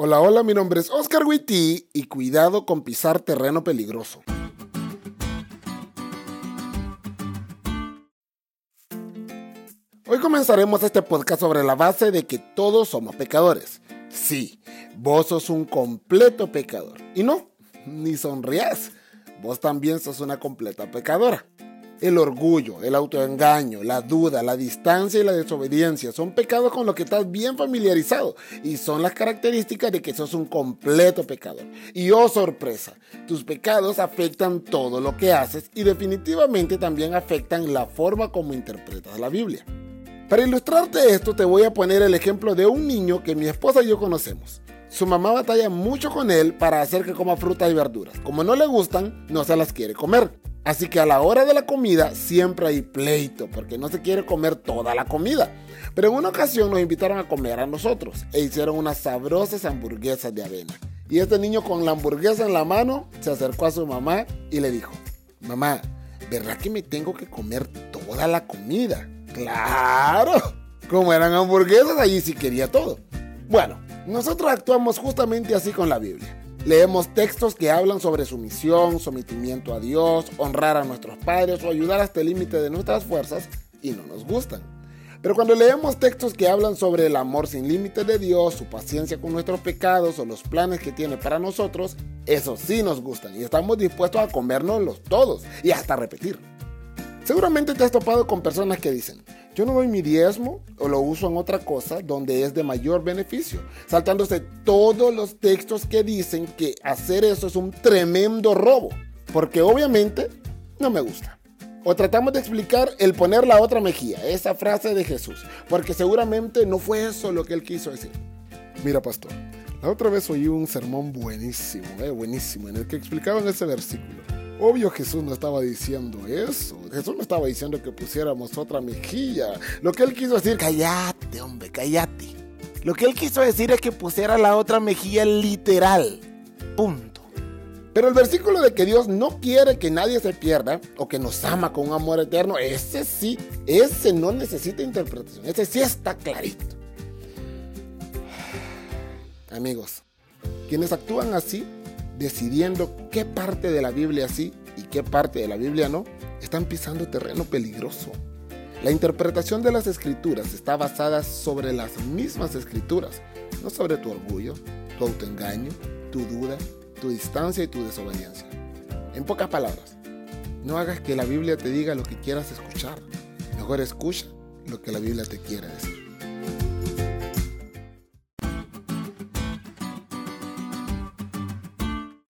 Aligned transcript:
Hola, 0.00 0.20
hola, 0.20 0.44
mi 0.44 0.54
nombre 0.54 0.78
es 0.78 0.90
Oscar 0.90 1.24
Witty 1.24 1.88
y 1.92 2.04
cuidado 2.04 2.64
con 2.64 2.82
pisar 2.82 3.18
terreno 3.18 3.64
peligroso. 3.64 4.22
Hoy 10.06 10.20
comenzaremos 10.20 10.84
este 10.84 11.02
podcast 11.02 11.40
sobre 11.40 11.64
la 11.64 11.74
base 11.74 12.12
de 12.12 12.28
que 12.28 12.38
todos 12.38 12.90
somos 12.90 13.16
pecadores. 13.16 13.80
Sí, 14.08 14.62
vos 14.96 15.26
sos 15.26 15.50
un 15.50 15.64
completo 15.64 16.52
pecador. 16.52 16.98
Y 17.16 17.24
no, 17.24 17.50
ni 17.84 18.16
sonrías. 18.16 18.92
Vos 19.42 19.58
también 19.58 19.98
sos 19.98 20.20
una 20.20 20.38
completa 20.38 20.88
pecadora. 20.92 21.44
El 22.00 22.16
orgullo, 22.16 22.80
el 22.84 22.94
autoengaño, 22.94 23.82
la 23.82 24.00
duda, 24.02 24.44
la 24.44 24.56
distancia 24.56 25.20
y 25.20 25.24
la 25.24 25.32
desobediencia 25.32 26.12
son 26.12 26.30
pecados 26.30 26.70
con 26.70 26.86
los 26.86 26.94
que 26.94 27.02
estás 27.02 27.28
bien 27.28 27.56
familiarizado 27.56 28.36
y 28.62 28.76
son 28.76 29.02
las 29.02 29.14
características 29.14 29.90
de 29.90 30.00
que 30.00 30.14
sos 30.14 30.32
un 30.32 30.44
completo 30.44 31.26
pecador. 31.26 31.66
Y 31.94 32.12
oh 32.12 32.28
sorpresa, 32.28 32.94
tus 33.26 33.42
pecados 33.42 33.98
afectan 33.98 34.60
todo 34.60 35.00
lo 35.00 35.16
que 35.16 35.32
haces 35.32 35.72
y 35.74 35.82
definitivamente 35.82 36.78
también 36.78 37.16
afectan 37.16 37.72
la 37.72 37.86
forma 37.86 38.30
como 38.30 38.54
interpretas 38.54 39.18
la 39.18 39.28
Biblia. 39.28 39.64
Para 40.28 40.46
ilustrarte 40.46 41.10
esto 41.10 41.34
te 41.34 41.44
voy 41.44 41.64
a 41.64 41.74
poner 41.74 42.02
el 42.02 42.14
ejemplo 42.14 42.54
de 42.54 42.66
un 42.66 42.86
niño 42.86 43.24
que 43.24 43.34
mi 43.34 43.48
esposa 43.48 43.82
y 43.82 43.88
yo 43.88 43.98
conocemos. 43.98 44.62
Su 44.88 45.04
mamá 45.04 45.32
batalla 45.32 45.68
mucho 45.68 46.10
con 46.10 46.30
él 46.30 46.54
para 46.54 46.80
hacer 46.80 47.04
que 47.04 47.12
coma 47.12 47.36
frutas 47.36 47.70
y 47.70 47.74
verduras. 47.74 48.20
Como 48.20 48.44
no 48.44 48.54
le 48.54 48.66
gustan, 48.66 49.26
no 49.28 49.42
se 49.42 49.56
las 49.56 49.72
quiere 49.72 49.94
comer. 49.94 50.30
Así 50.68 50.90
que 50.90 51.00
a 51.00 51.06
la 51.06 51.22
hora 51.22 51.46
de 51.46 51.54
la 51.54 51.64
comida 51.64 52.14
siempre 52.14 52.66
hay 52.66 52.82
pleito 52.82 53.48
porque 53.48 53.78
no 53.78 53.88
se 53.88 54.02
quiere 54.02 54.26
comer 54.26 54.54
toda 54.54 54.94
la 54.94 55.06
comida. 55.06 55.50
Pero 55.94 56.08
en 56.08 56.14
una 56.16 56.28
ocasión 56.28 56.70
nos 56.70 56.78
invitaron 56.78 57.16
a 57.16 57.26
comer 57.26 57.58
a 57.58 57.66
nosotros 57.66 58.26
e 58.34 58.42
hicieron 58.42 58.76
unas 58.76 58.98
sabrosas 58.98 59.64
hamburguesas 59.64 60.34
de 60.34 60.44
avena. 60.44 60.74
Y 61.08 61.20
este 61.20 61.38
niño 61.38 61.64
con 61.64 61.86
la 61.86 61.92
hamburguesa 61.92 62.44
en 62.44 62.52
la 62.52 62.66
mano 62.66 63.08
se 63.20 63.30
acercó 63.30 63.64
a 63.64 63.70
su 63.70 63.86
mamá 63.86 64.26
y 64.50 64.60
le 64.60 64.70
dijo, 64.70 64.92
mamá, 65.40 65.80
¿verdad 66.30 66.58
que 66.58 66.68
me 66.68 66.82
tengo 66.82 67.14
que 67.14 67.30
comer 67.30 67.66
toda 67.90 68.28
la 68.28 68.46
comida? 68.46 69.08
Claro, 69.32 70.34
como 70.90 71.14
eran 71.14 71.32
hamburguesas, 71.32 71.98
allí 71.98 72.20
sí 72.20 72.34
quería 72.34 72.70
todo. 72.70 72.98
Bueno, 73.48 73.80
nosotros 74.06 74.52
actuamos 74.52 74.98
justamente 74.98 75.54
así 75.54 75.70
con 75.70 75.88
la 75.88 75.98
Biblia. 75.98 76.37
Leemos 76.64 77.12
textos 77.14 77.54
que 77.54 77.70
hablan 77.70 78.00
sobre 78.00 78.24
sumisión, 78.24 78.98
sometimiento 78.98 79.72
a 79.72 79.80
Dios, 79.80 80.26
honrar 80.36 80.76
a 80.76 80.84
nuestros 80.84 81.16
padres 81.18 81.62
o 81.62 81.70
ayudar 81.70 82.00
hasta 82.00 82.20
el 82.20 82.26
límite 82.26 82.60
de 82.60 82.68
nuestras 82.68 83.04
fuerzas 83.04 83.48
y 83.80 83.90
no 83.90 84.04
nos 84.04 84.24
gustan. 84.24 84.60
Pero 85.22 85.34
cuando 85.34 85.54
leemos 85.54 85.98
textos 85.98 86.34
que 86.34 86.48
hablan 86.48 86.76
sobre 86.76 87.06
el 87.06 87.16
amor 87.16 87.48
sin 87.48 87.66
límite 87.66 88.04
de 88.04 88.18
Dios, 88.18 88.54
su 88.54 88.66
paciencia 88.66 89.20
con 89.20 89.32
nuestros 89.32 89.60
pecados 89.60 90.18
o 90.18 90.24
los 90.24 90.42
planes 90.42 90.80
que 90.80 90.92
tiene 90.92 91.16
para 91.16 91.38
nosotros, 91.38 91.96
esos 92.26 92.60
sí 92.60 92.82
nos 92.82 93.00
gustan 93.00 93.34
y 93.34 93.42
estamos 93.42 93.78
dispuestos 93.78 94.20
a 94.20 94.28
comérnoslos 94.28 95.02
todos 95.02 95.42
y 95.62 95.72
hasta 95.72 95.96
repetir. 95.96 96.38
Seguramente 97.24 97.74
te 97.74 97.84
has 97.84 97.90
topado 97.90 98.26
con 98.26 98.42
personas 98.42 98.78
que 98.78 98.90
dicen, 98.90 99.22
yo 99.58 99.66
no 99.66 99.72
doy 99.72 99.88
mi 99.88 100.02
diezmo 100.02 100.60
o 100.78 100.86
lo 100.86 101.00
uso 101.00 101.26
en 101.26 101.36
otra 101.36 101.58
cosa 101.58 101.98
donde 102.00 102.44
es 102.44 102.54
de 102.54 102.62
mayor 102.62 103.02
beneficio, 103.02 103.60
saltándose 103.88 104.38
todos 104.38 105.12
los 105.12 105.40
textos 105.40 105.84
que 105.84 106.04
dicen 106.04 106.46
que 106.46 106.76
hacer 106.84 107.24
eso 107.24 107.48
es 107.48 107.56
un 107.56 107.72
tremendo 107.72 108.54
robo, 108.54 108.90
porque 109.32 109.60
obviamente 109.60 110.28
no 110.78 110.90
me 110.90 111.00
gusta. 111.00 111.40
O 111.82 111.96
tratamos 111.96 112.34
de 112.34 112.38
explicar 112.38 112.88
el 113.00 113.14
poner 113.14 113.48
la 113.48 113.60
otra 113.60 113.80
mejilla, 113.80 114.24
esa 114.28 114.54
frase 114.54 114.94
de 114.94 115.02
Jesús, 115.02 115.44
porque 115.68 115.92
seguramente 115.92 116.64
no 116.64 116.78
fue 116.78 117.06
eso 117.06 117.32
lo 117.32 117.44
que 117.44 117.54
él 117.54 117.64
quiso 117.64 117.90
decir. 117.90 118.12
Mira, 118.84 119.02
pastor, 119.02 119.32
la 119.82 119.90
otra 119.90 120.08
vez 120.08 120.30
oí 120.30 120.46
un 120.46 120.68
sermón 120.68 121.12
buenísimo, 121.12 121.88
eh, 121.98 122.10
buenísimo, 122.10 122.68
en 122.68 122.76
el 122.76 122.86
que 122.86 122.94
explicaban 122.94 123.48
ese 123.48 123.64
versículo. 123.64 124.37
Obvio 124.60 124.90
Jesús 124.90 125.22
no 125.22 125.32
estaba 125.32 125.60
diciendo 125.60 126.26
eso. 126.26 126.76
Jesús 126.92 127.14
no 127.14 127.22
estaba 127.22 127.46
diciendo 127.46 127.80
que 127.80 127.92
pusiéramos 127.92 128.58
otra 128.58 128.80
mejilla. 128.80 129.52
Lo 129.82 129.92
que 129.92 130.02
él 130.02 130.14
quiso 130.14 130.34
decir, 130.34 130.56
cállate, 130.56 131.40
hombre, 131.40 131.70
cállate. 131.70 132.34
Lo 132.82 132.94
que 132.94 133.04
él 133.04 133.14
quiso 133.14 133.40
decir 133.40 133.70
es 133.70 133.80
que 133.80 133.92
pusiera 133.92 134.36
la 134.36 134.56
otra 134.56 134.80
mejilla 134.80 135.24
literal. 135.24 136.18
Punto. 136.76 137.20
Pero 137.92 138.08
el 138.08 138.14
versículo 138.14 138.60
de 138.60 138.74
que 138.74 138.84
Dios 138.84 139.06
no 139.06 139.40
quiere 139.40 139.78
que 139.78 139.90
nadie 139.90 140.18
se 140.18 140.32
pierda 140.32 140.80
o 140.96 141.08
que 141.08 141.18
nos 141.20 141.44
ama 141.44 141.72
con 141.72 141.88
un 141.88 141.94
amor 141.94 142.18
eterno, 142.18 142.58
ese 142.58 143.04
sí, 143.04 143.38
ese 143.66 144.12
no 144.12 144.32
necesita 144.32 144.82
interpretación. 144.82 145.46
Ese 145.46 145.66
sí 145.66 145.80
está 145.80 146.16
clarito. 146.16 146.76
Amigos, 149.50 150.02
quienes 150.68 150.92
actúan 150.92 151.34
así 151.34 151.64
decidiendo 152.18 152.94
qué 153.10 153.24
parte 153.24 153.70
de 153.70 153.80
la 153.80 153.90
Biblia 153.90 154.28
sí 154.28 154.52
y 154.76 154.82
qué 154.82 155.02
parte 155.02 155.38
de 155.38 155.48
la 155.48 155.56
Biblia 155.56 155.88
no, 155.88 156.04
están 156.42 156.64
pisando 156.64 157.08
terreno 157.08 157.44
peligroso. 157.44 158.12
La 158.82 158.90
interpretación 158.90 159.62
de 159.62 159.72
las 159.72 159.86
escrituras 159.86 160.54
está 160.54 160.76
basada 160.76 161.22
sobre 161.22 161.72
las 161.72 161.98
mismas 162.04 162.54
escrituras, 162.54 163.22
no 163.62 163.70
sobre 163.70 163.96
tu 163.96 164.10
orgullo, 164.10 164.54
tu 164.98 165.06
autoengaño, 165.06 165.70
tu 166.12 166.20
duda, 166.20 166.56
tu 167.00 167.08
distancia 167.08 167.64
y 167.64 167.68
tu 167.68 167.84
desobediencia. 167.84 168.48
En 169.14 169.24
pocas 169.24 169.48
palabras, 169.48 169.96
no 170.64 170.78
hagas 170.78 171.00
que 171.00 171.16
la 171.16 171.24
Biblia 171.24 171.56
te 171.56 171.70
diga 171.70 171.94
lo 171.94 172.02
que 172.02 172.20
quieras 172.20 172.52
escuchar. 172.52 173.00
Mejor 173.56 173.80
escucha 173.80 174.26
lo 174.66 174.80
que 174.80 174.92
la 174.92 174.98
Biblia 174.98 175.24
te 175.24 175.38
quiere 175.38 175.66
decir. 175.66 175.97